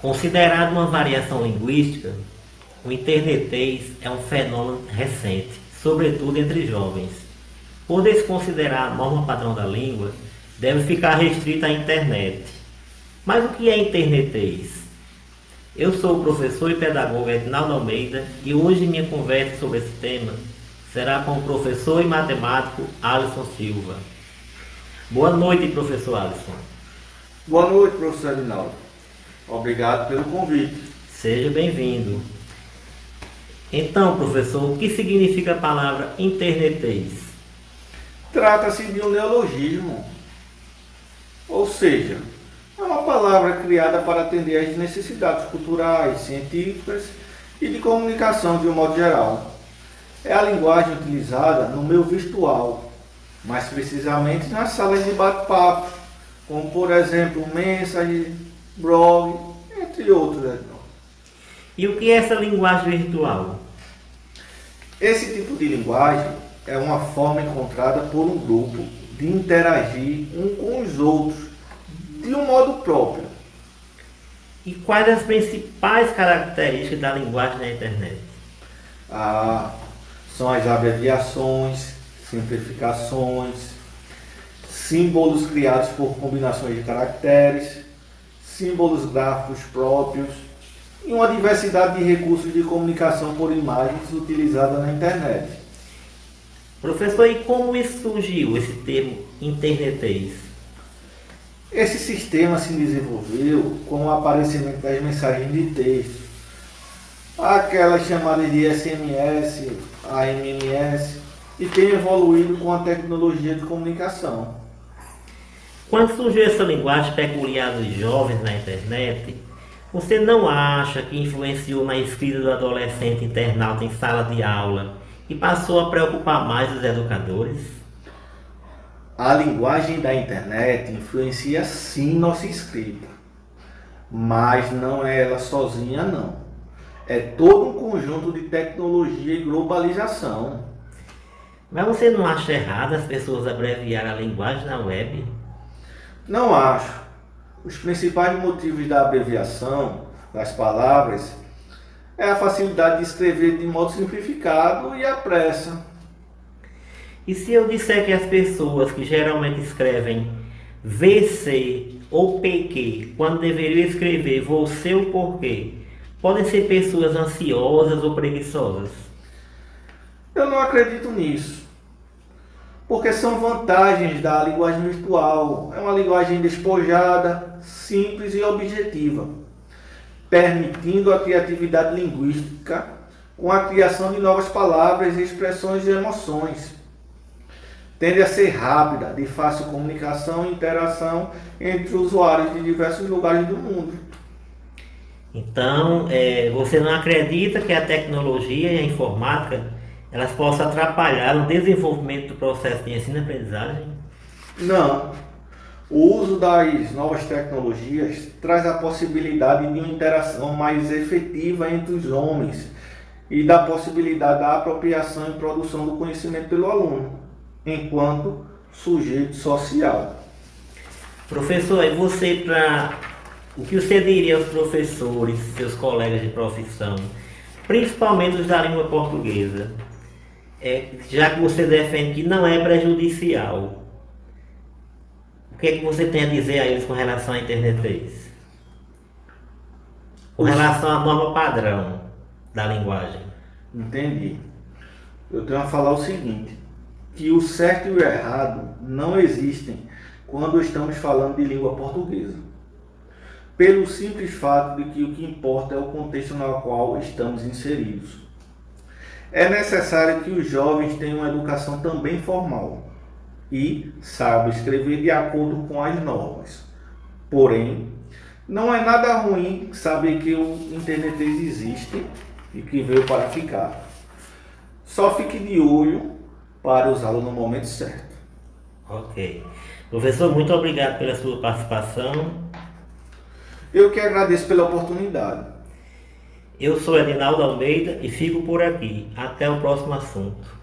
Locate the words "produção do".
215.32-215.96